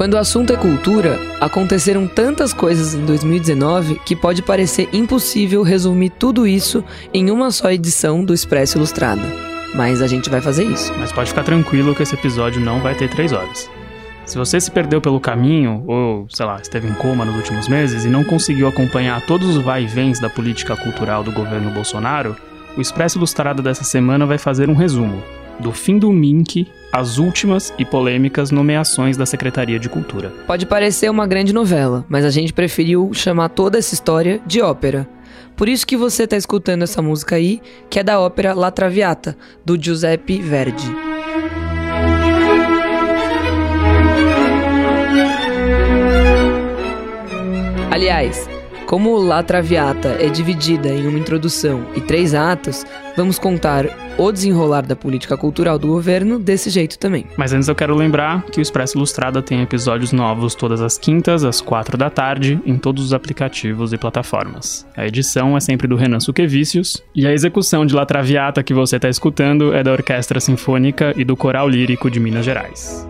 [0.00, 6.08] Quando o assunto é cultura, aconteceram tantas coisas em 2019 que pode parecer impossível resumir
[6.08, 9.20] tudo isso em uma só edição do Expresso Ilustrada.
[9.74, 10.90] Mas a gente vai fazer isso.
[10.98, 13.68] Mas pode ficar tranquilo que esse episódio não vai ter três horas.
[14.24, 18.06] Se você se perdeu pelo caminho, ou, sei lá, esteve em coma nos últimos meses
[18.06, 22.34] e não conseguiu acompanhar todos os vai-vens da política cultural do governo Bolsonaro,
[22.74, 25.22] o Expresso Ilustrado dessa semana vai fazer um resumo
[25.60, 30.32] do fim do MINC às últimas e polêmicas nomeações da Secretaria de Cultura.
[30.46, 35.08] Pode parecer uma grande novela, mas a gente preferiu chamar toda essa história de ópera.
[35.56, 39.36] Por isso que você está escutando essa música aí, que é da ópera La Traviata,
[39.64, 40.90] do Giuseppe Verdi.
[47.90, 48.48] Aliás,
[48.90, 52.84] como La Traviata é dividida em uma introdução e três atos,
[53.16, 53.86] vamos contar
[54.18, 57.24] o desenrolar da política cultural do governo desse jeito também.
[57.36, 61.44] Mas antes eu quero lembrar que o Expresso Ilustrada tem episódios novos todas as quintas,
[61.44, 64.84] às quatro da tarde, em todos os aplicativos e plataformas.
[64.96, 68.96] A edição é sempre do Renan Suquevicius, e a execução de La Traviata que você
[68.96, 73.08] está escutando é da Orquestra Sinfônica e do Coral Lírico de Minas Gerais.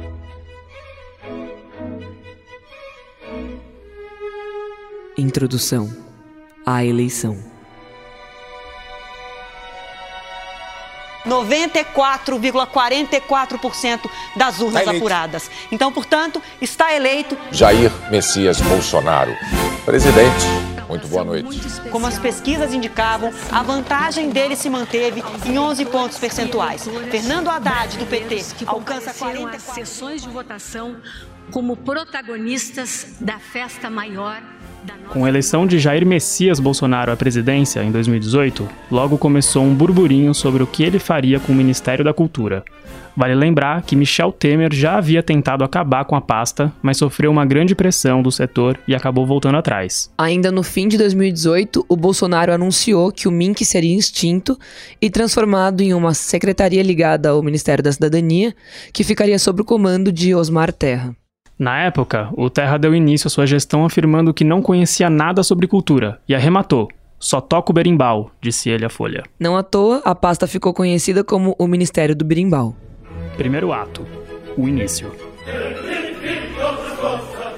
[5.20, 5.94] Introdução
[6.64, 7.36] à eleição.
[11.26, 15.50] 94,44% das urnas Tá apuradas.
[15.70, 17.36] Então, portanto, está eleito.
[17.52, 19.36] Jair Messias Bolsonaro.
[19.84, 20.46] Presidente,
[20.88, 21.60] muito boa noite.
[21.90, 26.88] Como as pesquisas indicavam, a vantagem dele se manteve em 11 pontos percentuais.
[27.10, 29.74] Fernando Haddad, do PT, alcança compareceram às 44.
[29.74, 30.96] sessões de votação
[31.50, 34.40] como protagonistas da festa maior
[35.10, 40.32] Com a eleição de Jair Messias Bolsonaro à presidência em 2018, logo começou um burburinho
[40.32, 42.64] sobre o que ele faria com o Ministério da Cultura.
[43.16, 47.44] Vale lembrar que Michel Temer já havia tentado acabar com a pasta, mas sofreu uma
[47.44, 50.10] grande pressão do setor e acabou voltando atrás.
[50.16, 54.56] Ainda no fim de 2018, o Bolsonaro anunciou que o MINC seria extinto
[55.02, 58.54] e transformado em uma secretaria ligada ao Ministério da Cidadania,
[58.92, 61.14] que ficaria sob o comando de Osmar Terra.
[61.60, 65.66] Na época, o Terra deu início à sua gestão afirmando que não conhecia nada sobre
[65.66, 66.88] cultura e arrematou.
[67.18, 69.24] Só toca o berimbau, disse ele à Folha.
[69.38, 72.74] Não à toa, a pasta ficou conhecida como o Ministério do Birimbau.
[73.36, 74.06] Primeiro ato,
[74.56, 75.12] o início.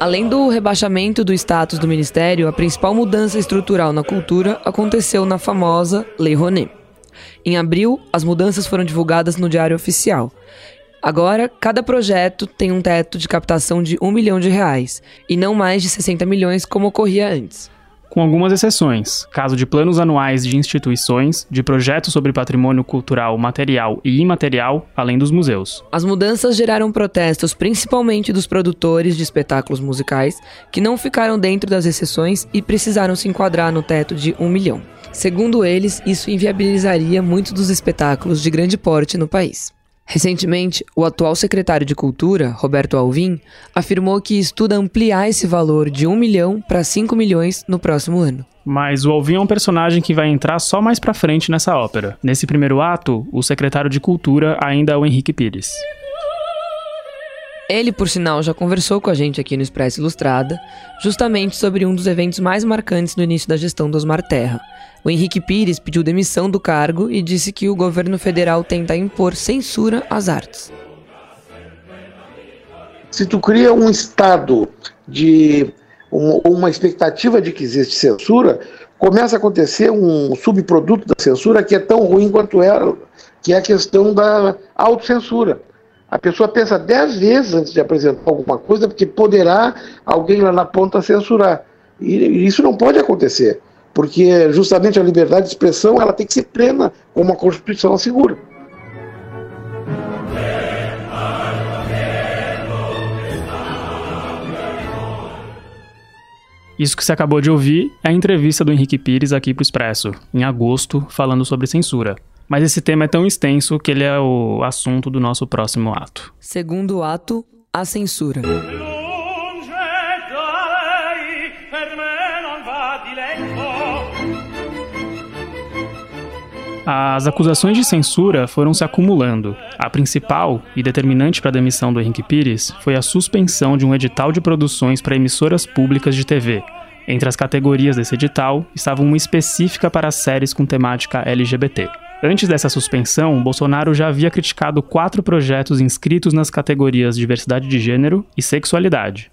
[0.01, 5.39] Além do rebaixamento do status do ministério, a principal mudança estrutural na cultura aconteceu na
[5.39, 6.73] famosa Lei Rouanet.
[7.45, 10.33] Em abril, as mudanças foram divulgadas no Diário Oficial.
[11.03, 15.53] Agora, cada projeto tem um teto de captação de 1 milhão de reais, e não
[15.53, 17.69] mais de 60 milhões como ocorria antes.
[18.09, 24.01] Com algumas exceções, caso de planos anuais de instituições, de projetos sobre patrimônio cultural material
[24.05, 25.83] e imaterial, além dos museus.
[25.91, 30.39] As mudanças geraram protestos principalmente dos produtores de espetáculos musicais,
[30.71, 34.81] que não ficaram dentro das exceções e precisaram se enquadrar no teto de 1 milhão.
[35.11, 39.73] Segundo eles, isso inviabilizaria muitos dos espetáculos de grande porte no país.
[40.05, 43.41] Recentemente, o atual secretário de Cultura, Roberto Alvim,
[43.75, 48.45] afirmou que estuda ampliar esse valor de 1 milhão para 5 milhões no próximo ano.
[48.65, 52.19] Mas o Alvin é um personagem que vai entrar só mais pra frente nessa ópera.
[52.23, 55.73] Nesse primeiro ato, o secretário de Cultura ainda é o Henrique Pires.
[57.69, 60.61] Ele, por sinal, já conversou com a gente aqui no Expresso Ilustrada,
[61.03, 64.61] justamente sobre um dos eventos mais marcantes no início da gestão do Osmar Terra.
[65.05, 69.35] O Henrique Pires pediu demissão do cargo e disse que o governo federal tenta impor
[69.35, 70.73] censura às artes.
[73.11, 74.67] se tu cria um estado
[75.07, 75.71] de
[76.11, 78.61] um- uma expectativa de que existe censura,
[78.99, 82.91] começa a acontecer um subproduto da censura que é tão ruim quanto era,
[83.43, 85.61] que é a questão da autocensura.
[86.11, 89.75] A pessoa pensa dez vezes antes de apresentar alguma coisa, porque poderá
[90.07, 91.67] alguém lá na ponta censurar.
[92.01, 93.61] E isso não pode acontecer,
[93.95, 98.37] porque justamente a liberdade de expressão ela tem que ser plena, como a Constituição assegura.
[106.79, 110.11] Isso que você acabou de ouvir é a entrevista do Henrique Pires aqui pro Expresso,
[110.35, 112.17] em agosto, falando sobre censura.
[112.49, 116.35] Mas esse tema é tão extenso que ele é o assunto do nosso próximo ato.
[116.41, 118.43] Segundo ato, a censura.
[126.85, 129.57] As acusações de censura foram se acumulando.
[129.79, 133.95] A principal e determinante para a demissão do Henrique Pires foi a suspensão de um
[133.95, 136.61] edital de produções para emissoras públicas de TV.
[137.07, 141.89] Entre as categorias desse edital estava uma específica para séries com temática LGBT.
[142.21, 148.27] Antes dessa suspensão, Bolsonaro já havia criticado quatro projetos inscritos nas categorias diversidade de gênero
[148.37, 149.31] e sexualidade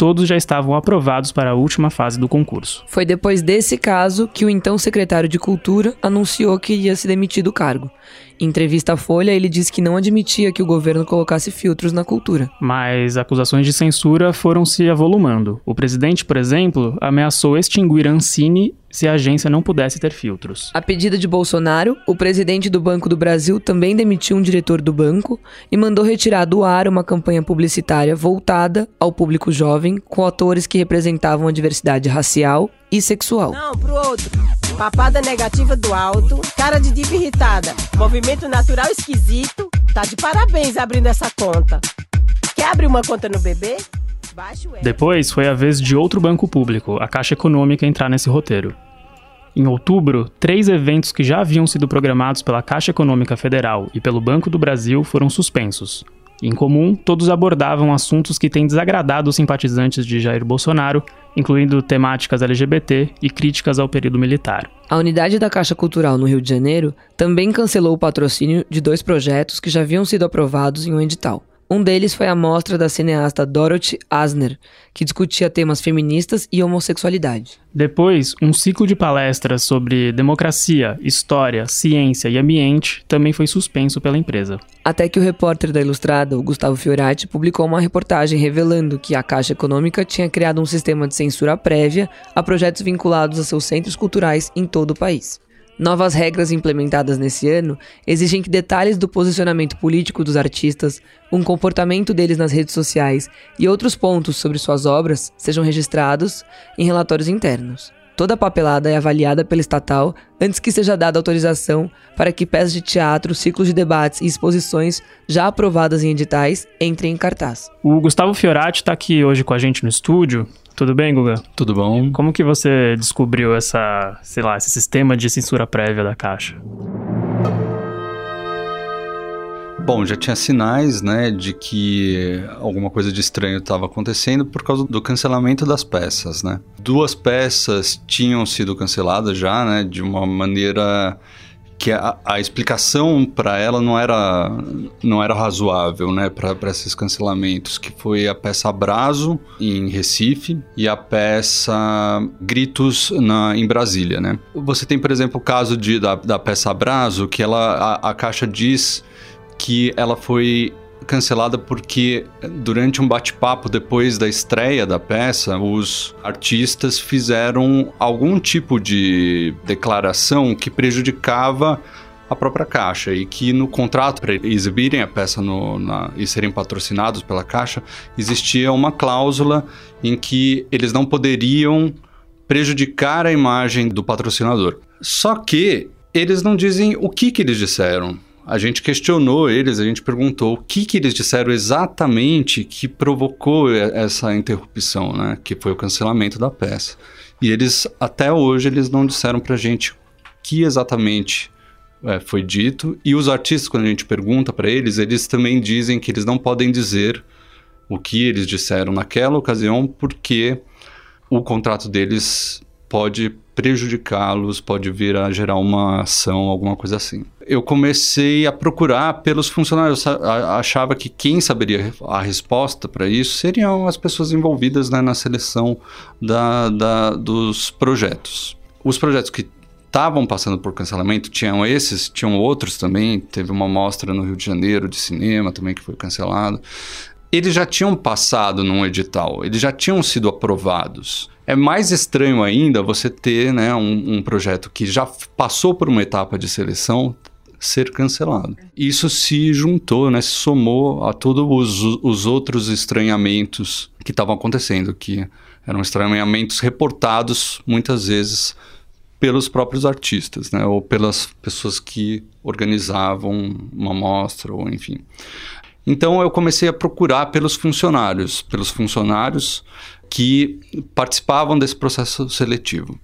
[0.00, 2.82] todos já estavam aprovados para a última fase do concurso.
[2.86, 7.44] Foi depois desse caso que o então secretário de Cultura anunciou que iria se demitir
[7.44, 7.90] do cargo.
[8.40, 12.04] Em entrevista à Folha, ele disse que não admitia que o governo colocasse filtros na
[12.04, 12.48] cultura.
[12.58, 15.60] Mas acusações de censura foram se avolumando.
[15.66, 20.70] O presidente, por exemplo, ameaçou extinguir a Ancine se a agência não pudesse ter filtros.
[20.72, 24.92] A pedido de Bolsonaro, o presidente do Banco do Brasil também demitiu um diretor do
[24.92, 25.38] banco
[25.70, 30.78] e mandou retirar do ar uma campanha publicitária voltada ao público jovem com atores que
[30.78, 33.52] representavam a diversidade racial e sexual.
[33.52, 34.30] Não, pro outro.
[34.76, 39.68] Papada negativa do alto, cara de diva irritada, movimento natural esquisito.
[39.92, 41.80] Tá de parabéns abrindo essa conta.
[42.54, 43.76] Quer abrir uma conta no bebê?
[44.82, 48.74] Depois foi a vez de outro banco público, a Caixa Econômica, entrar nesse roteiro.
[49.54, 54.20] Em outubro, três eventos que já haviam sido programados pela Caixa Econômica Federal e pelo
[54.20, 56.04] Banco do Brasil foram suspensos.
[56.42, 61.02] Em comum, todos abordavam assuntos que têm desagradado os simpatizantes de Jair Bolsonaro,
[61.36, 64.70] incluindo temáticas LGBT e críticas ao período militar.
[64.88, 69.02] A unidade da Caixa Cultural no Rio de Janeiro também cancelou o patrocínio de dois
[69.02, 71.44] projetos que já haviam sido aprovados em um edital.
[71.72, 74.58] Um deles foi a mostra da cineasta Dorothy Asner,
[74.92, 77.60] que discutia temas feministas e homossexualidade.
[77.72, 84.18] Depois, um ciclo de palestras sobre democracia, história, ciência e ambiente também foi suspenso pela
[84.18, 84.58] empresa.
[84.84, 89.22] Até que o repórter da Ilustrada, o Gustavo Fiorati, publicou uma reportagem revelando que a
[89.22, 93.94] Caixa Econômica tinha criado um sistema de censura prévia a projetos vinculados a seus centros
[93.94, 95.38] culturais em todo o país.
[95.80, 101.00] Novas regras implementadas nesse ano exigem que detalhes do posicionamento político dos artistas,
[101.32, 106.44] um comportamento deles nas redes sociais e outros pontos sobre suas obras sejam registrados
[106.76, 107.94] em relatórios internos.
[108.14, 112.74] Toda a papelada é avaliada pela estatal antes que seja dada autorização para que peças
[112.74, 117.70] de teatro, ciclos de debates e exposições já aprovadas em editais entrem em cartaz.
[117.82, 120.46] O Gustavo Fiorati está aqui hoje com a gente no estúdio
[120.80, 121.34] tudo bem, Guga?
[121.54, 122.10] Tudo bom.
[122.10, 126.56] Como que você descobriu essa, sei lá, esse sistema de censura prévia da Caixa?
[129.84, 134.86] Bom, já tinha sinais, né, de que alguma coisa de estranho estava acontecendo por causa
[134.86, 136.60] do cancelamento das peças, né?
[136.78, 141.18] Duas peças tinham sido canceladas já, né, de uma maneira
[141.80, 144.52] que a, a explicação para ela não era
[145.02, 150.86] não era razoável, né, para esses cancelamentos, que foi a peça Abraço em Recife e
[150.86, 151.72] a peça
[152.38, 154.38] Gritos na, em Brasília, né.
[154.54, 158.14] Você tem, por exemplo, o caso de, da, da peça Abraço, que ela a, a
[158.14, 159.02] caixa diz
[159.56, 160.74] que ela foi
[161.10, 162.24] cancelada porque
[162.62, 170.54] durante um bate-papo depois da estreia da peça, os artistas fizeram algum tipo de declaração
[170.54, 171.82] que prejudicava
[172.28, 176.52] a própria Caixa e que no contrato para exibirem a peça no, na, e serem
[176.52, 177.82] patrocinados pela Caixa
[178.16, 179.66] existia uma cláusula
[180.04, 181.92] em que eles não poderiam
[182.46, 184.78] prejudicar a imagem do patrocinador.
[185.00, 188.16] Só que eles não dizem o que, que eles disseram
[188.50, 193.72] a gente questionou eles, a gente perguntou o que, que eles disseram exatamente que provocou
[193.72, 195.38] essa interrupção, né?
[195.44, 196.96] Que foi o cancelamento da peça.
[197.40, 199.96] E eles, até hoje, eles não disseram pra gente o
[200.42, 201.48] que exatamente
[202.02, 202.98] é, foi dito.
[203.04, 206.36] E os artistas, quando a gente pergunta para eles, eles também dizem que eles não
[206.36, 207.22] podem dizer
[207.88, 210.60] o que eles disseram naquela ocasião, porque
[211.30, 217.24] o contrato deles pode prejudicá-los, pode vir a gerar uma ação, alguma coisa assim.
[217.46, 223.86] Eu comecei a procurar pelos funcionários, achava que quem saberia a resposta para isso seriam
[223.86, 225.76] as pessoas envolvidas né, na seleção
[226.20, 228.56] da, da, dos projetos.
[228.84, 229.48] Os projetos que
[229.90, 234.44] estavam passando por cancelamento, tinham esses, tinham outros também, teve uma mostra no Rio de
[234.44, 236.60] Janeiro de cinema também que foi cancelado.
[237.32, 241.30] Eles já tinham passado num edital, eles já tinham sido aprovados.
[241.46, 245.06] É mais estranho ainda você ter né, um, um projeto que já
[245.36, 247.14] passou por uma etapa de seleção
[247.58, 248.56] ser cancelado.
[248.76, 254.94] Isso se juntou, né, se somou a todos os, os outros estranhamentos que estavam acontecendo,
[254.94, 255.28] que
[255.66, 258.56] eram estranhamentos reportados muitas vezes
[259.20, 264.98] pelos próprios artistas, né, ou pelas pessoas que organizavam uma mostra, ou enfim.
[265.86, 269.64] Então eu comecei a procurar pelos funcionários, pelos funcionários
[270.08, 270.60] que
[270.94, 272.98] participavam desse processo seletivo.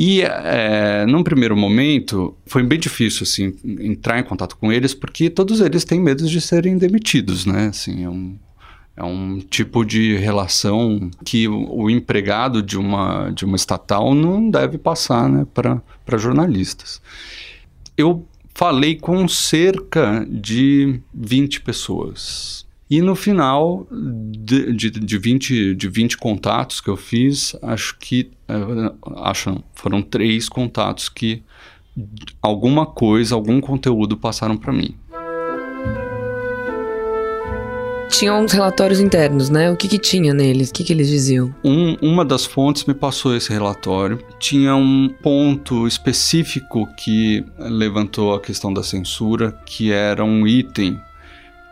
[0.00, 5.28] E, é, num primeiro momento, foi bem difícil, assim, entrar em contato com eles, porque
[5.28, 7.66] todos eles têm medo de serem demitidos, né?
[7.66, 8.38] Assim, é um,
[8.96, 14.78] é um tipo de relação que o, empregado de uma, de uma estatal não deve
[14.78, 17.02] passar, né, para jornalistas.
[17.96, 18.24] Eu
[18.58, 22.66] falei com cerca de 20 pessoas.
[22.90, 28.32] E no final de, de, de, 20, de 20 contatos que eu fiz, acho que
[28.48, 31.40] eh, acho, foram três contatos que
[32.42, 34.96] alguma coisa, algum conteúdo passaram para mim.
[38.18, 39.70] Tinham uns relatórios internos, né?
[39.70, 40.70] O que, que tinha neles?
[40.70, 41.54] O que, que eles diziam?
[41.62, 44.18] Um, uma das fontes me passou esse relatório.
[44.40, 51.00] Tinha um ponto específico que levantou a questão da censura, que era um item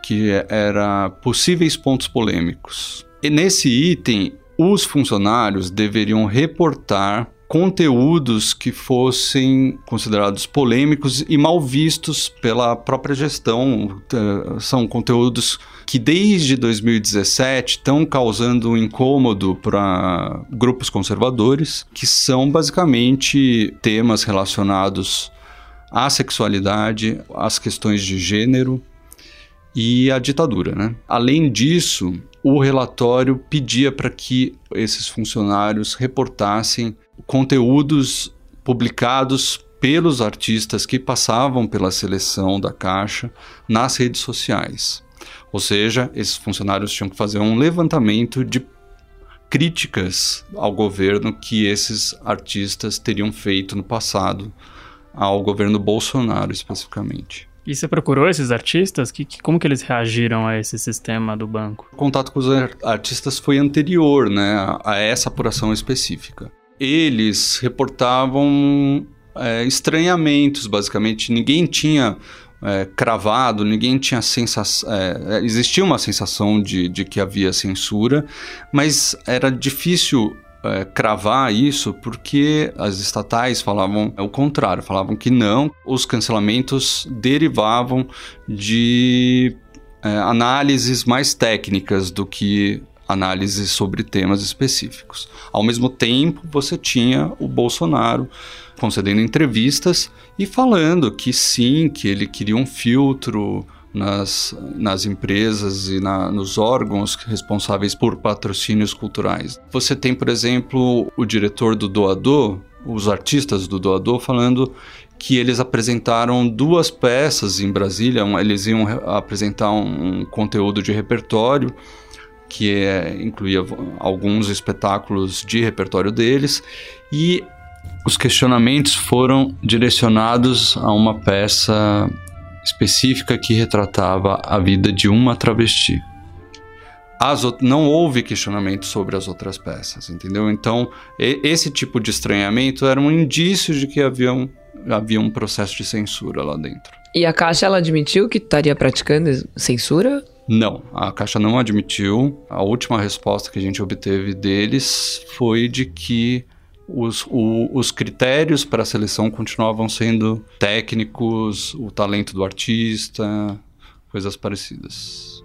[0.01, 3.05] que era possíveis pontos polêmicos.
[3.21, 12.27] E nesse item, os funcionários deveriam reportar conteúdos que fossem considerados polêmicos e mal vistos
[12.27, 14.01] pela própria gestão.
[14.13, 22.51] Eh, são conteúdos que desde 2017 estão causando um incômodo para grupos conservadores, que são
[22.51, 25.31] basicamente temas relacionados
[25.89, 28.81] à sexualidade, às questões de gênero,
[29.73, 30.73] e a ditadura.
[30.73, 30.95] Né?
[31.07, 32.11] Além disso,
[32.43, 38.33] o relatório pedia para que esses funcionários reportassem conteúdos
[38.63, 43.31] publicados pelos artistas que passavam pela seleção da Caixa
[43.67, 45.03] nas redes sociais.
[45.51, 48.65] Ou seja, esses funcionários tinham que fazer um levantamento de
[49.49, 54.51] críticas ao governo que esses artistas teriam feito no passado,
[55.13, 57.47] ao governo Bolsonaro especificamente.
[57.65, 59.11] E você procurou esses artistas?
[59.11, 61.85] Que, que, como que eles reagiram a esse sistema do banco?
[61.91, 62.47] O contato com os
[62.83, 66.49] artistas foi anterior né, a, a essa apuração específica.
[66.79, 69.05] Eles reportavam
[69.35, 71.31] é, estranhamentos, basicamente.
[71.31, 72.17] Ninguém tinha
[72.61, 74.89] é, cravado, ninguém tinha sensação.
[74.91, 78.25] É, existia uma sensação de, de que havia censura,
[78.71, 85.71] mas era difícil é, cravar isso porque as estatais falavam o contrário, falavam que não,
[85.85, 88.07] os cancelamentos derivavam
[88.47, 89.55] de
[90.03, 95.29] é, análises mais técnicas do que análises sobre temas específicos.
[95.51, 98.29] Ao mesmo tempo, você tinha o Bolsonaro
[98.79, 105.99] concedendo entrevistas e falando que sim, que ele queria um filtro nas, nas empresas e
[105.99, 109.59] na, nos órgãos responsáveis por patrocínios culturais.
[109.71, 114.73] Você tem, por exemplo, o diretor do Doador, os artistas do Doador, falando
[115.17, 121.73] que eles apresentaram duas peças em Brasília, eles iam apresentar um, um conteúdo de repertório
[122.49, 123.59] que é, incluía
[123.99, 126.63] alguns espetáculos de repertório deles
[127.11, 127.43] e
[128.05, 132.09] os questionamentos foram direcionados a uma peça
[132.63, 136.01] específica que retratava a vida de uma travesti.
[137.19, 140.51] As, não houve questionamento sobre as outras peças, entendeu?
[140.51, 140.89] Então,
[141.19, 144.47] esse tipo de estranhamento era um indício de que havia um,
[144.87, 146.91] havia um processo de censura lá dentro.
[147.15, 150.23] E a Caixa, ela admitiu que estaria praticando censura?
[150.47, 152.45] Não, a Caixa não admitiu.
[152.49, 156.45] A última resposta que a gente obteve deles foi de que
[156.87, 163.59] os, o, os critérios para a seleção continuavam sendo técnicos, o talento do artista,
[164.09, 165.36] coisas parecidas.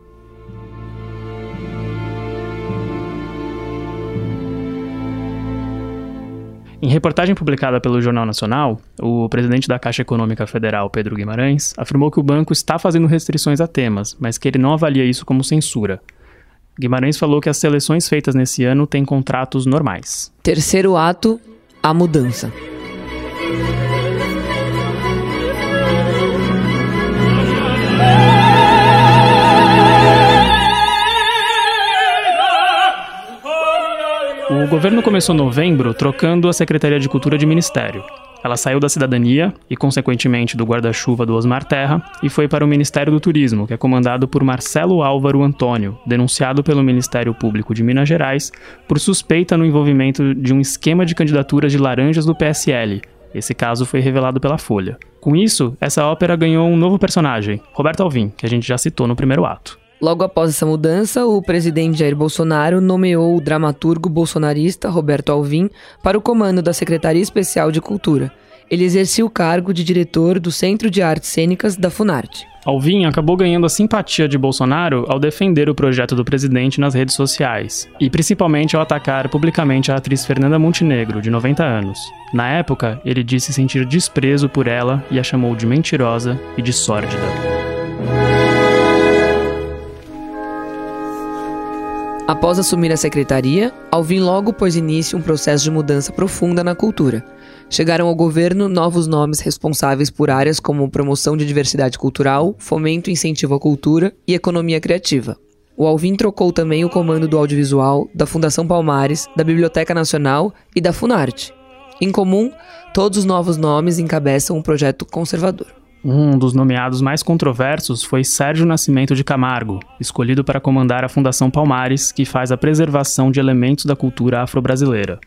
[6.82, 12.10] Em reportagem publicada pelo Jornal Nacional, o presidente da Caixa Econômica Federal, Pedro Guimarães, afirmou
[12.10, 15.44] que o banco está fazendo restrições a temas, mas que ele não avalia isso como
[15.44, 16.00] censura.
[16.76, 20.32] Guimarães falou que as seleções feitas nesse ano têm contratos normais.
[20.42, 21.40] Terceiro ato,
[21.80, 22.52] a mudança.
[34.72, 38.02] Governo começou novembro trocando a Secretaria de Cultura de Ministério.
[38.42, 42.66] Ela saiu da cidadania e, consequentemente, do guarda-chuva do Osmar Terra e foi para o
[42.66, 47.84] Ministério do Turismo, que é comandado por Marcelo Álvaro Antônio, denunciado pelo Ministério Público de
[47.84, 48.50] Minas Gerais
[48.88, 53.02] por suspeita no envolvimento de um esquema de candidaturas de laranjas do PSL.
[53.34, 54.96] Esse caso foi revelado pela Folha.
[55.20, 59.06] Com isso, essa ópera ganhou um novo personagem, Roberto Alvim, que a gente já citou
[59.06, 59.81] no primeiro ato.
[60.02, 65.70] Logo após essa mudança, o presidente Jair Bolsonaro nomeou o dramaturgo bolsonarista Roberto Alvim
[66.02, 68.32] para o comando da Secretaria Especial de Cultura.
[68.68, 72.44] Ele exercia o cargo de diretor do Centro de Artes Cênicas da Funarte.
[72.64, 77.14] Alvim acabou ganhando a simpatia de Bolsonaro ao defender o projeto do presidente nas redes
[77.14, 81.98] sociais, e principalmente ao atacar publicamente a atriz Fernanda Montenegro, de 90 anos.
[82.34, 86.72] Na época, ele disse sentir desprezo por ela e a chamou de mentirosa e de
[86.72, 87.51] sórdida.
[92.26, 97.24] Após assumir a secretaria, Alvin logo pôs início um processo de mudança profunda na cultura.
[97.68, 103.14] chegaram ao governo novos nomes responsáveis por áreas como promoção de diversidade cultural, fomento e
[103.14, 105.36] incentivo à cultura e economia criativa.
[105.76, 110.80] O Alvin trocou também o comando do audiovisual, da Fundação Palmares, da Biblioteca Nacional e
[110.80, 111.52] da Funarte.
[112.00, 112.52] Em comum,
[112.94, 115.81] todos os novos nomes encabeçam um projeto conservador.
[116.04, 121.48] Um dos nomeados mais controversos foi Sérgio Nascimento de Camargo, escolhido para comandar a Fundação
[121.48, 125.20] Palmares, que faz a preservação de elementos da cultura afro-brasileira.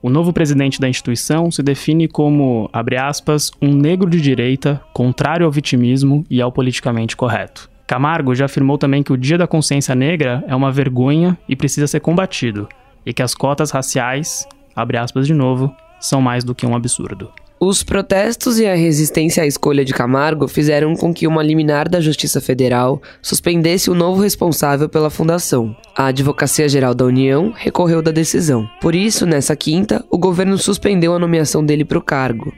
[0.00, 5.44] O novo presidente da instituição se define como, abre aspas, um negro de direita, contrário
[5.44, 7.68] ao vitimismo e ao politicamente correto.
[7.86, 11.86] Camargo já afirmou também que o Dia da Consciência Negra é uma vergonha e precisa
[11.86, 12.66] ser combatido,
[13.04, 17.30] e que as cotas raciais, abre aspas de novo, são mais do que um absurdo.
[17.58, 22.02] Os protestos e a resistência à escolha de Camargo fizeram com que uma liminar da
[22.02, 25.74] Justiça Federal suspendesse o novo responsável pela fundação.
[25.96, 28.68] A Advocacia Geral da União recorreu da decisão.
[28.78, 32.52] Por isso, nessa quinta, o governo suspendeu a nomeação dele para o cargo.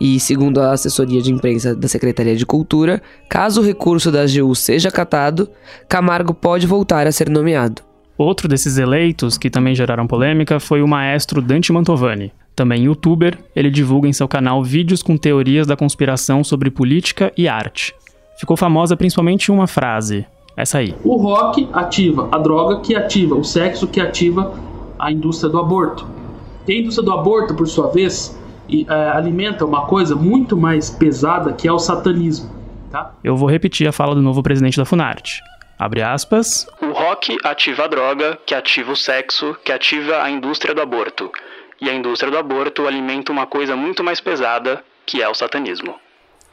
[0.00, 4.56] E, segundo a assessoria de imprensa da Secretaria de Cultura, caso o recurso da AGU
[4.56, 5.48] seja acatado,
[5.88, 7.80] Camargo pode voltar a ser nomeado.
[8.18, 12.32] Outro desses eleitos que também geraram polêmica foi o maestro Dante Mantovani.
[12.54, 17.48] Também youtuber, ele divulga em seu canal vídeos com teorias da conspiração sobre política e
[17.48, 17.94] arte.
[18.38, 20.94] Ficou famosa principalmente uma frase, essa aí.
[21.02, 24.52] O rock ativa a droga que ativa o sexo que ativa
[24.98, 26.06] a indústria do aborto.
[26.68, 31.52] E a indústria do aborto, por sua vez, é, alimenta uma coisa muito mais pesada
[31.52, 32.50] que é o satanismo.
[32.90, 33.14] Tá?
[33.24, 35.40] Eu vou repetir a fala do novo presidente da Funarte.
[35.78, 36.66] Abre aspas.
[36.80, 41.30] O rock ativa a droga que ativa o sexo que ativa a indústria do aborto
[41.82, 45.96] e a indústria do aborto alimenta uma coisa muito mais pesada, que é o satanismo.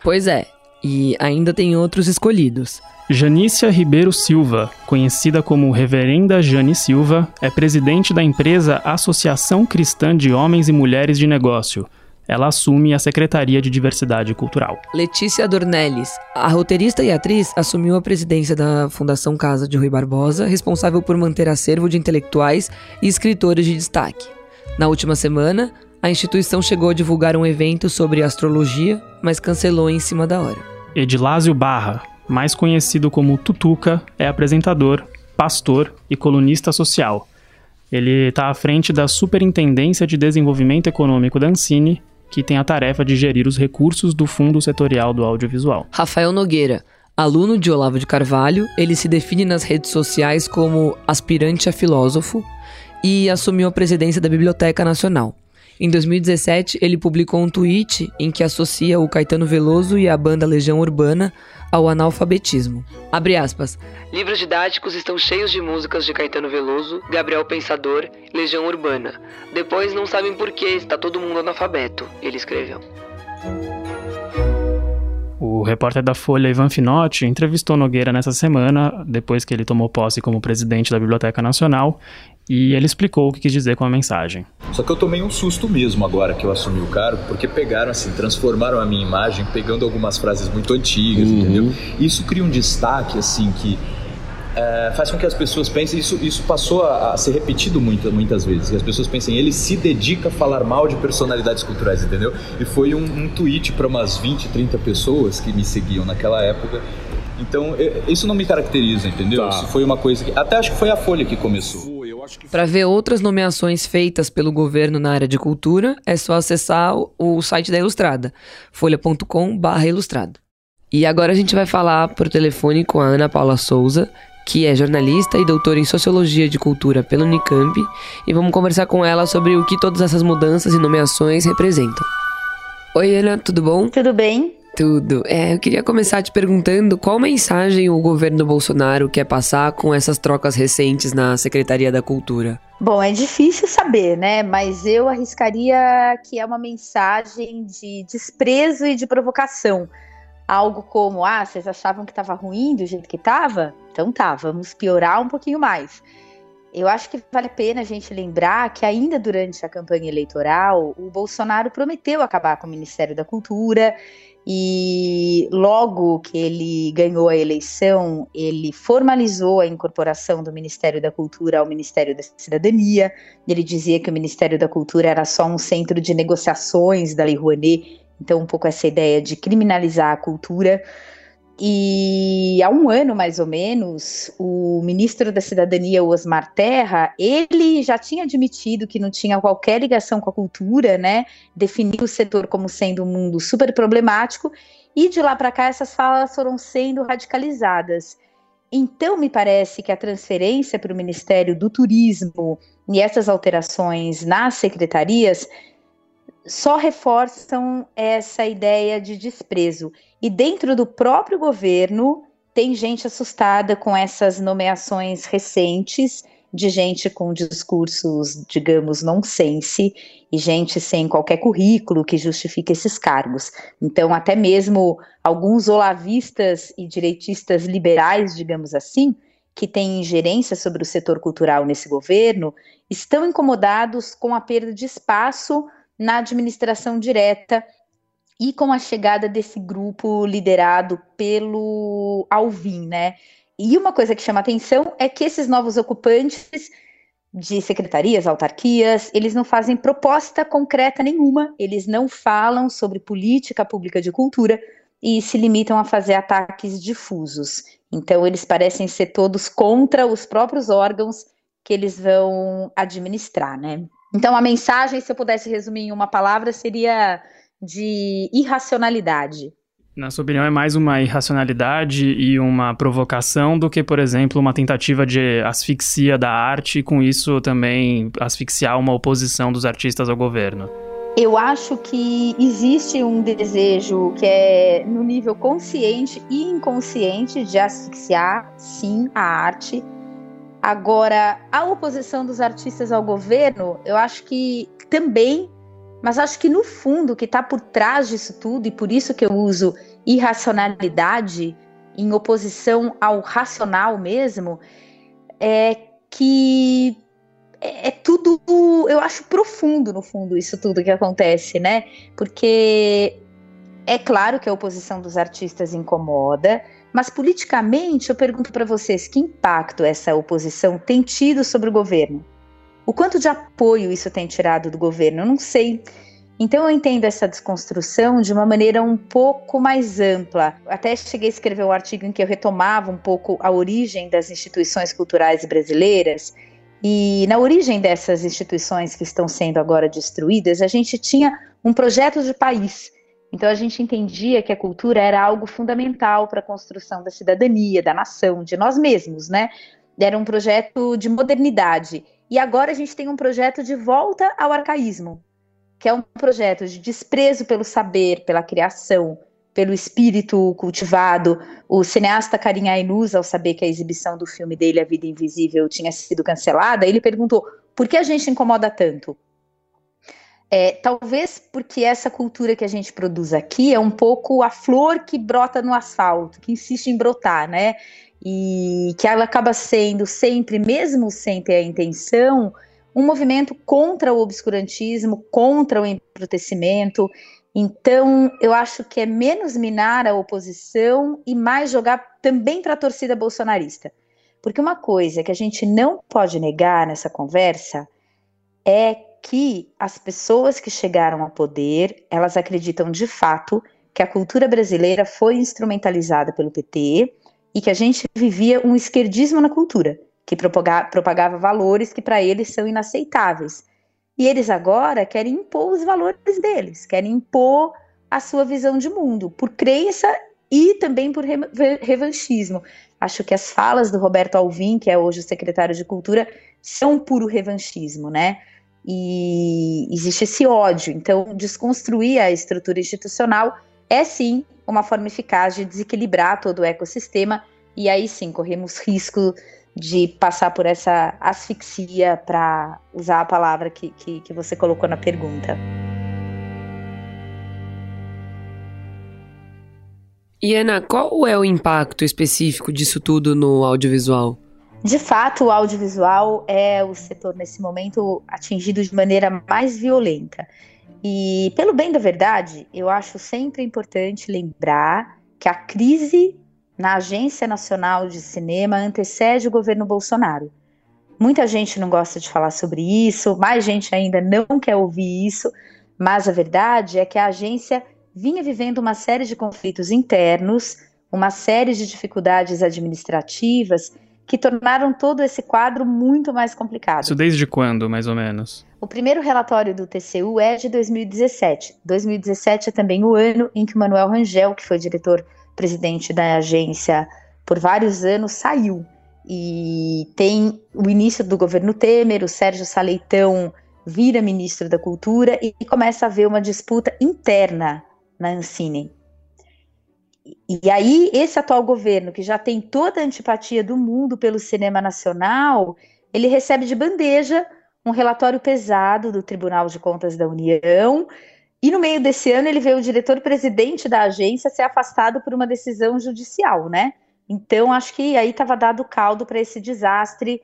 [0.04, 0.48] Pois é,
[0.84, 2.82] e ainda tem outros escolhidos.
[3.12, 10.34] Janícia Ribeiro Silva, conhecida como Reverenda Jane Silva, é presidente da empresa Associação Cristã de
[10.34, 11.88] Homens e Mulheres de Negócio.
[12.28, 14.80] Ela assume a Secretaria de Diversidade Cultural.
[14.94, 20.46] Letícia Dornelles, a roteirista e atriz, assumiu a presidência da Fundação Casa de Rui Barbosa,
[20.46, 22.70] responsável por manter acervo de intelectuais
[23.02, 24.39] e escritores de destaque.
[24.78, 30.00] Na última semana, a instituição chegou a divulgar um evento sobre astrologia, mas cancelou em
[30.00, 30.58] cima da hora.
[30.96, 35.04] Edilásio Barra, mais conhecido como Tutuca, é apresentador,
[35.36, 37.28] pastor e colunista social.
[37.92, 42.02] Ele está à frente da Superintendência de Desenvolvimento Econômico da Ancine,
[42.32, 45.88] que tem a tarefa de gerir os recursos do Fundo Setorial do Audiovisual.
[45.92, 46.86] Rafael Nogueira,
[47.18, 52.44] aluno de Olavo de Carvalho, ele se define nas redes sociais como aspirante a filósofo
[53.04, 55.36] e assumiu a presidência da Biblioteca Nacional.
[55.80, 60.46] Em 2017, ele publicou um tweet em que associa o Caetano Veloso e a banda
[60.46, 61.32] Legião Urbana
[61.72, 62.84] ao analfabetismo.
[63.10, 63.80] Abre aspas.
[64.12, 69.22] Livros didáticos estão cheios de músicas de Caetano Veloso, Gabriel Pensador, Legião Urbana.
[69.54, 72.82] Depois não sabem por que está todo mundo analfabeto, ele escreveu.
[75.40, 80.20] O repórter da Folha, Ivan Finotti, entrevistou Nogueira nessa semana, depois que ele tomou posse
[80.20, 82.02] como presidente da Biblioteca Nacional,
[82.50, 84.44] e ele explicou o que quis dizer com a mensagem.
[84.74, 87.92] Só que eu tomei um susto mesmo agora que eu assumi o cargo, porque pegaram
[87.92, 91.40] assim, transformaram a minha imagem pegando algumas frases muito antigas, uhum.
[91.40, 91.74] entendeu?
[92.00, 93.78] Isso cria um destaque assim que
[94.56, 98.12] é, faz com que as pessoas pensem, isso, isso passou a, a, ser repetido muito,
[98.12, 102.04] muitas vezes, que as pessoas pensem, ele se dedica a falar mal de personalidades culturais,
[102.04, 102.34] entendeu?
[102.60, 106.82] E foi um, um tweet para umas 20, 30 pessoas que me seguiam naquela época.
[107.40, 109.48] Então, eu, isso não me caracteriza, entendeu?
[109.48, 109.50] Tá.
[109.50, 110.32] Isso foi uma coisa que.
[110.38, 111.99] Até acho que foi a Folha que começou.
[112.52, 117.42] Para ver outras nomeações feitas pelo governo na área de cultura, é só acessar o
[117.42, 118.34] site da Ilustrada,
[118.72, 120.40] folha.com/ilustrado.
[120.92, 124.10] E agora a gente vai falar por telefone com a Ana Paula Souza,
[124.48, 127.80] que é jornalista e doutora em Sociologia de Cultura pelo Unicamp,
[128.28, 132.04] e vamos conversar com ela sobre o que todas essas mudanças e nomeações representam.
[132.96, 133.88] Oi, Ana, tudo bom?
[133.88, 134.59] Tudo bem.
[134.76, 135.24] Tudo.
[135.26, 140.18] É, eu queria começar te perguntando qual mensagem o governo Bolsonaro quer passar com essas
[140.18, 142.60] trocas recentes na Secretaria da Cultura.
[142.80, 144.42] Bom, é difícil saber, né?
[144.42, 149.90] Mas eu arriscaria que é uma mensagem de desprezo e de provocação.
[150.48, 153.74] Algo como, ah, vocês achavam que estava ruim do jeito que estava?
[153.92, 156.02] Então tá, vamos piorar um pouquinho mais.
[156.74, 160.94] Eu acho que vale a pena a gente lembrar que ainda durante a campanha eleitoral,
[160.98, 163.96] o Bolsonaro prometeu acabar com o Ministério da Cultura
[164.52, 171.60] e logo que ele ganhou a eleição, ele formalizou a incorporação do Ministério da Cultura
[171.60, 173.14] ao Ministério da Cidadania.
[173.48, 177.36] Ele dizia que o Ministério da Cultura era só um centro de negociações da Lei
[177.36, 180.82] Rouanet, então um pouco essa ideia de criminalizar a cultura.
[181.62, 187.98] E há um ano, mais ou menos, o ministro da Cidadania, Osmar Terra, ele já
[187.98, 191.26] tinha admitido que não tinha qualquer ligação com a cultura, né?
[191.54, 194.52] Definiu o setor como sendo um mundo super problemático,
[194.96, 198.18] e de lá para cá essas falas foram sendo radicalizadas.
[198.72, 204.54] Então, me parece que a transferência para o Ministério do Turismo e essas alterações nas
[204.54, 205.48] secretarias
[206.46, 209.92] só reforçam essa ideia de desprezo.
[210.22, 217.32] E dentro do próprio governo, tem gente assustada com essas nomeações recentes de gente com
[217.32, 219.94] discursos, digamos, nonsense
[220.32, 223.52] e gente sem qualquer currículo que justifique esses cargos.
[223.82, 229.16] Então, até mesmo alguns olavistas e direitistas liberais, digamos assim,
[229.56, 232.54] que têm ingerência sobre o setor cultural nesse governo,
[232.90, 237.64] estão incomodados com a perda de espaço na administração direta
[238.40, 243.16] e com a chegada desse grupo liderado pelo Alvin, né?
[243.58, 246.50] E uma coisa que chama atenção é que esses novos ocupantes
[247.34, 254.02] de secretarias, autarquias, eles não fazem proposta concreta nenhuma, eles não falam sobre política pública
[254.02, 254.60] de cultura
[255.04, 257.64] e se limitam a fazer ataques difusos.
[257.92, 261.26] Então, eles parecem ser todos contra os próprios órgãos
[261.64, 263.86] que eles vão administrar, né?
[264.16, 267.22] Então, a mensagem, se eu pudesse resumir em uma palavra, seria
[267.62, 269.52] de irracionalidade.
[269.96, 274.54] Na sua opinião, é mais uma irracionalidade e uma provocação do que, por exemplo, uma
[274.54, 280.16] tentativa de asfixia da arte e, com isso, também asfixiar uma oposição dos artistas ao
[280.16, 280.70] governo?
[281.18, 288.54] Eu acho que existe um desejo que é no nível consciente e inconsciente de asfixiar,
[288.58, 289.84] sim, a arte
[290.62, 295.50] Agora, a oposição dos artistas ao governo, eu acho que também,
[296.02, 299.14] mas acho que no fundo, o que está por trás disso tudo, e por isso
[299.14, 301.56] que eu uso irracionalidade
[301.98, 304.60] em oposição ao racional mesmo,
[305.40, 305.78] é
[306.10, 306.98] que
[307.62, 308.40] é, é tudo,
[308.90, 311.84] eu acho profundo no fundo isso tudo que acontece, né?
[312.16, 313.22] Porque
[313.86, 319.20] é claro que a oposição dos artistas incomoda, mas politicamente, eu pergunto para vocês: que
[319.20, 322.24] impacto essa oposição tem tido sobre o governo?
[322.90, 325.22] O quanto de apoio isso tem tirado do governo?
[325.22, 325.84] Eu não sei.
[326.40, 330.56] Então eu entendo essa desconstrução de uma maneira um pouco mais ampla.
[330.66, 334.32] Até cheguei a escrever um artigo em que eu retomava um pouco a origem das
[334.32, 336.34] instituições culturais brasileiras.
[336.84, 341.32] E na origem dessas instituições que estão sendo agora destruídas, a gente tinha
[341.64, 342.92] um projeto de país
[343.32, 347.84] então a gente entendia que a cultura era algo fundamental para a construção da cidadania,
[347.84, 349.50] da nação, de nós mesmos, né?
[350.00, 352.04] Era um projeto de modernidade.
[352.30, 355.24] E agora a gente tem um projeto de volta ao arcaísmo,
[355.80, 359.18] que é um projeto de desprezo pelo saber, pela criação,
[359.54, 361.40] pelo espírito cultivado.
[361.68, 365.68] O cineasta Karim Ainuz, ao saber que a exibição do filme dele, A Vida Invisível,
[365.68, 367.44] tinha sido cancelada, ele perguntou:
[367.76, 369.18] por que a gente incomoda tanto?
[370.52, 375.02] É, talvez porque essa cultura que a gente produz aqui é um pouco a flor
[375.06, 377.76] que brota no asfalto, que insiste em brotar, né?
[378.24, 382.54] E que ela acaba sendo sempre, mesmo sem ter a intenção,
[382.96, 387.10] um movimento contra o obscurantismo, contra o embrutecimento.
[387.56, 392.78] Então, eu acho que é menos minar a oposição e mais jogar também para a
[392.78, 393.92] torcida bolsonarista.
[394.42, 397.88] Porque uma coisa que a gente não pode negar nessa conversa
[398.66, 403.62] é que as pessoas que chegaram ao poder, elas acreditam de fato
[403.94, 407.14] que a cultura brasileira foi instrumentalizada pelo PT
[407.54, 412.50] e que a gente vivia um esquerdismo na cultura, que propagava, valores que para eles
[412.50, 413.64] são inaceitáveis.
[414.18, 417.74] E eles agora querem impor os valores deles, querem impor
[418.12, 420.08] a sua visão de mundo, por crença
[420.52, 421.24] e também por
[421.82, 422.62] revanchismo.
[423.00, 426.28] Acho que as falas do Roberto Alvim, que é hoje o secretário de Cultura,
[426.62, 428.40] são puro revanchismo, né?
[428.86, 430.94] e existe esse ódio.
[430.94, 433.58] Então, desconstruir a estrutura institucional
[433.90, 437.44] é sim uma forma eficaz de desequilibrar todo o ecossistema
[437.76, 439.34] e aí sim corremos risco
[439.76, 444.98] de passar por essa asfixia, para usar a palavra que, que, que você colocou na
[444.98, 445.58] pergunta.
[450.42, 454.38] E Ana, qual é o impacto específico disso tudo no audiovisual?
[454.84, 460.48] De fato, o audiovisual é o setor nesse momento atingido de maneira mais violenta.
[461.04, 466.38] E, pelo bem da verdade, eu acho sempre importante lembrar que a crise
[466.78, 470.52] na Agência Nacional de Cinema antecede o governo Bolsonaro.
[471.20, 475.52] Muita gente não gosta de falar sobre isso, mais gente ainda não quer ouvir isso,
[475.98, 477.84] mas a verdade é que a agência
[478.16, 480.78] vinha vivendo uma série de conflitos internos
[481.12, 487.04] uma série de dificuldades administrativas que tornaram todo esse quadro muito mais complicado.
[487.04, 488.66] Isso desde quando, mais ou menos?
[488.82, 491.76] O primeiro relatório do TCU é de 2017.
[491.84, 497.08] 2017 é também o ano em que Manuel Rangel, que foi diretor-presidente da agência
[497.46, 498.86] por vários anos, saiu.
[499.28, 503.54] E tem o início do governo Temer, o Sérgio Saleitão
[503.86, 507.84] vira ministro da Cultura e começa a haver uma disputa interna
[508.18, 508.94] na Ancine.
[510.48, 514.82] E aí, esse atual governo, que já tem toda a antipatia do mundo pelo cinema
[514.82, 515.76] nacional,
[516.14, 517.46] ele recebe de bandeja
[517.86, 521.08] um relatório pesado do Tribunal de Contas da União.
[521.62, 525.48] E no meio desse ano, ele vê o diretor-presidente da agência ser afastado por uma
[525.48, 526.94] decisão judicial, né?
[527.28, 530.42] Então, acho que aí estava dado caldo para esse desastre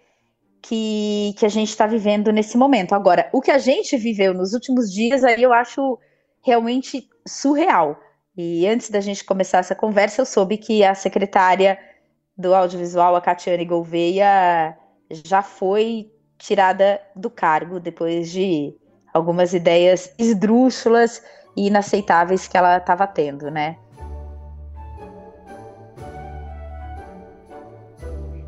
[0.62, 2.93] que, que a gente está vivendo nesse momento.
[2.93, 5.98] Agora, o que a gente viveu nos últimos dias, aí eu acho
[6.43, 8.00] realmente surreal.
[8.38, 11.80] E antes da gente começar essa conversa, eu soube que a secretária
[12.38, 14.78] do audiovisual, a Catiane Gouveia,
[15.10, 18.74] já foi tirada do cargo depois de
[19.13, 21.24] algumas ideias esdrúxulas
[21.56, 23.78] e inaceitáveis que ela estava tendo, né?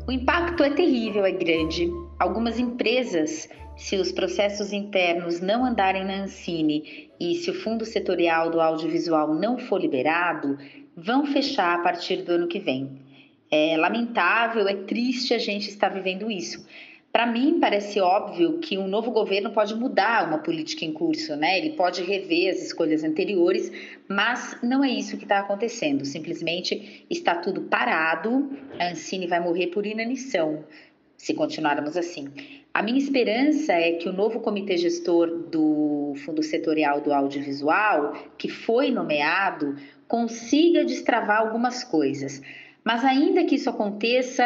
[0.06, 1.90] O impacto é terrível, é grande.
[2.18, 3.46] Algumas empresas,
[3.76, 9.34] se os processos internos não andarem na Ancine e se o fundo setorial do audiovisual
[9.34, 10.56] não for liberado,
[10.96, 13.02] vão fechar a partir do ano que vem.
[13.50, 16.66] É lamentável, é triste a gente estar vivendo isso.
[17.12, 21.58] Para mim, parece óbvio que um novo governo pode mudar uma política em curso, né?
[21.58, 23.72] Ele pode rever as escolhas anteriores,
[24.06, 26.04] mas não é isso que está acontecendo.
[26.04, 30.64] Simplesmente está tudo parado, a Ancine vai morrer por inanição
[31.16, 32.28] se continuarmos assim.
[32.72, 38.48] A minha esperança é que o novo comitê gestor do Fundo Setorial do Audiovisual, que
[38.48, 42.40] foi nomeado, consiga destravar algumas coisas.
[42.84, 44.44] Mas ainda que isso aconteça,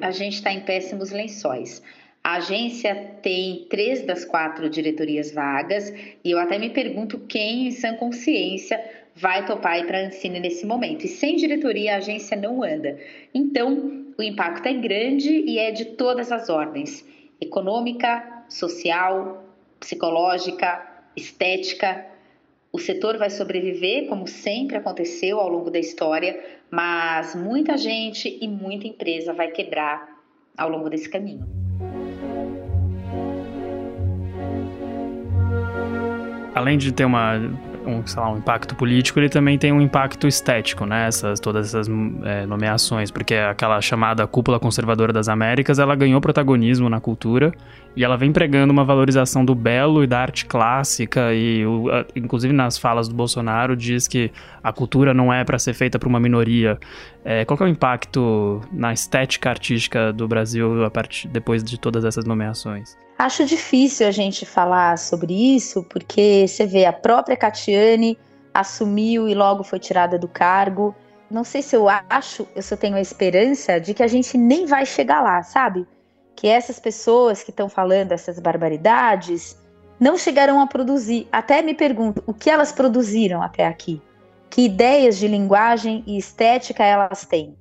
[0.00, 1.82] a gente está em péssimos lençóis.
[2.24, 5.92] A agência tem três das quatro diretorias vagas
[6.24, 8.80] e eu até me pergunto quem, em sã consciência,
[9.14, 11.04] vai topar ir para a Ancine nesse momento.
[11.04, 12.96] E sem diretoria a agência não anda.
[13.34, 17.04] Então, o impacto é grande e é de todas as ordens:
[17.40, 19.44] econômica, social,
[19.80, 20.80] psicológica,
[21.16, 22.06] estética.
[22.72, 28.48] O setor vai sobreviver, como sempre aconteceu ao longo da história, mas muita gente e
[28.48, 30.08] muita empresa vai quebrar
[30.56, 31.61] ao longo desse caminho.
[36.54, 37.38] Além de ter uma
[37.86, 41.06] um, lá, um impacto político, ele também tem um impacto estético, né?
[41.06, 41.88] Essas, todas essas
[42.24, 47.52] é, nomeações, porque aquela chamada cúpula conservadora das Américas, ela ganhou protagonismo na cultura
[47.96, 52.04] e ela vem pregando uma valorização do belo e da arte clássica e, o, a,
[52.16, 54.30] inclusive nas falas do Bolsonaro, diz que
[54.62, 56.78] a cultura não é para ser feita por uma minoria.
[57.24, 62.04] É, qual é o impacto na estética artística do Brasil a partir, depois de todas
[62.04, 62.96] essas nomeações?
[63.22, 68.18] Acho difícil a gente falar sobre isso, porque você vê a própria Catiane
[68.52, 70.92] assumiu e logo foi tirada do cargo.
[71.30, 74.66] Não sei se eu acho, eu só tenho a esperança de que a gente nem
[74.66, 75.86] vai chegar lá, sabe?
[76.34, 79.56] Que essas pessoas que estão falando essas barbaridades
[80.00, 81.28] não chegarão a produzir.
[81.30, 84.02] Até me pergunto o que elas produziram até aqui.
[84.50, 87.56] Que ideias de linguagem e estética elas têm?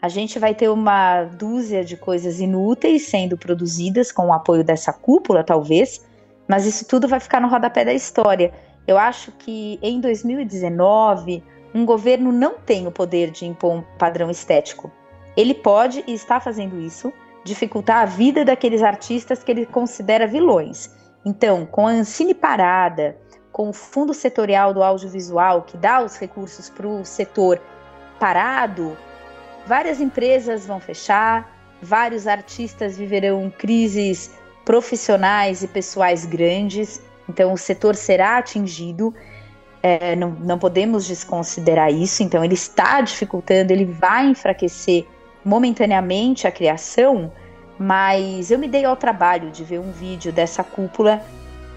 [0.00, 4.92] A gente vai ter uma dúzia de coisas inúteis sendo produzidas com o apoio dessa
[4.92, 6.04] cúpula, talvez,
[6.46, 8.52] mas isso tudo vai ficar no rodapé da história.
[8.86, 11.42] Eu acho que em 2019,
[11.74, 14.90] um governo não tem o poder de impor um padrão estético.
[15.36, 17.12] Ele pode e está fazendo isso,
[17.44, 20.90] dificultar a vida daqueles artistas que ele considera vilões.
[21.24, 23.16] Então, com a Ancine parada,
[23.52, 27.60] com o fundo setorial do audiovisual que dá os recursos para o setor
[28.20, 28.96] parado,
[29.66, 31.52] Várias empresas vão fechar,
[31.82, 34.30] vários artistas viverão crises
[34.64, 39.12] profissionais e pessoais grandes, então o setor será atingido.
[39.82, 45.06] É, não, não podemos desconsiderar isso, então ele está dificultando, ele vai enfraquecer
[45.44, 47.32] momentaneamente a criação,
[47.78, 51.22] mas eu me dei ao trabalho de ver um vídeo dessa cúpula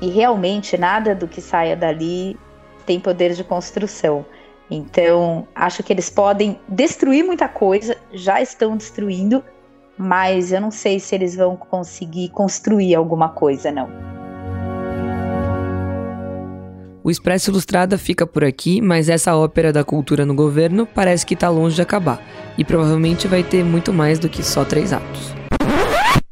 [0.02, 2.38] e realmente nada do que saia dali
[2.86, 4.26] tem poder de construção.
[4.70, 9.44] Então, acho que eles podem destruir muita coisa, já estão destruindo,
[9.98, 13.90] mas eu não sei se eles vão conseguir construir alguma coisa, não.
[17.04, 21.34] O Expresso Ilustrada fica por aqui, mas essa ópera da cultura no governo parece que
[21.34, 22.22] está longe de acabar,
[22.58, 25.34] e provavelmente vai ter muito mais do que só três atos.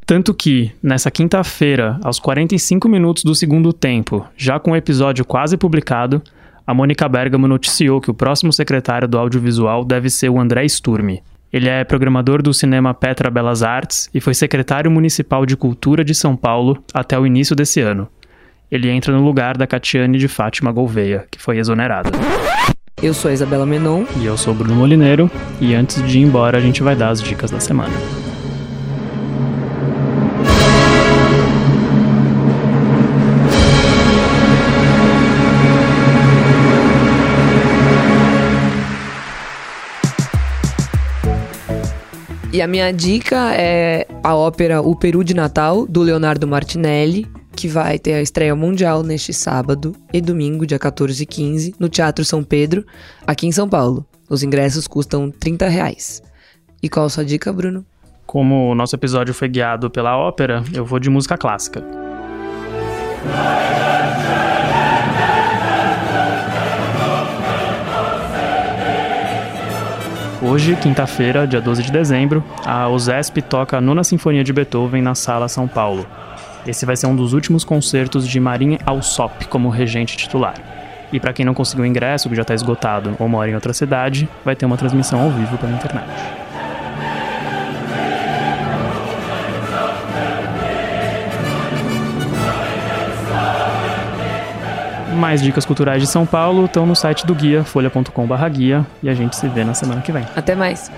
[0.06, 5.58] Tanto que, nessa quinta-feira, aos 45 minutos do segundo tempo, já com o episódio quase
[5.58, 6.22] publicado,
[6.68, 11.24] a Mônica Bergamo noticiou que o próximo secretário do audiovisual deve ser o André Sturmi.
[11.52, 16.14] Ele é programador do Cinema Petra Belas Artes e foi secretário municipal de Cultura de
[16.14, 18.10] São Paulo até o início desse ano.
[18.70, 22.12] Ele entra no lugar da Catiane de Fátima Gouveia, que foi exonerada.
[23.02, 24.04] Eu sou a Isabela Menon.
[24.20, 25.32] E eu sou o Bruno Molineiro.
[25.62, 27.94] E antes de ir embora, a gente vai dar as dicas da semana.
[42.58, 47.68] E a minha dica é a ópera O Peru de Natal, do Leonardo Martinelli, que
[47.68, 52.26] vai ter a estreia mundial neste sábado e domingo, dia 14 e 15, no Teatro
[52.26, 52.84] São Pedro,
[53.28, 54.04] aqui em São Paulo.
[54.28, 56.24] Os ingressos custam 30 reais.
[56.82, 57.86] E qual a sua dica, Bruno?
[58.26, 61.84] Como o nosso episódio foi guiado pela ópera, eu vou de música clássica.
[70.48, 75.14] Hoje, quinta-feira, dia 12 de dezembro, a OSESP toca a Nona Sinfonia de Beethoven na
[75.14, 76.08] Sala São Paulo.
[76.66, 80.56] Esse vai ser um dos últimos concertos de Marinha Alsop como regente titular.
[81.12, 84.30] E para quem não conseguiu ingresso, que já está esgotado ou mora em outra cidade,
[84.46, 86.08] vai ter uma transmissão ao vivo pela internet.
[95.18, 99.14] Mais dicas culturais de São Paulo estão no site do guia, folha.com.br guia, e a
[99.14, 100.24] gente se vê na semana que vem.
[100.36, 100.92] Até mais!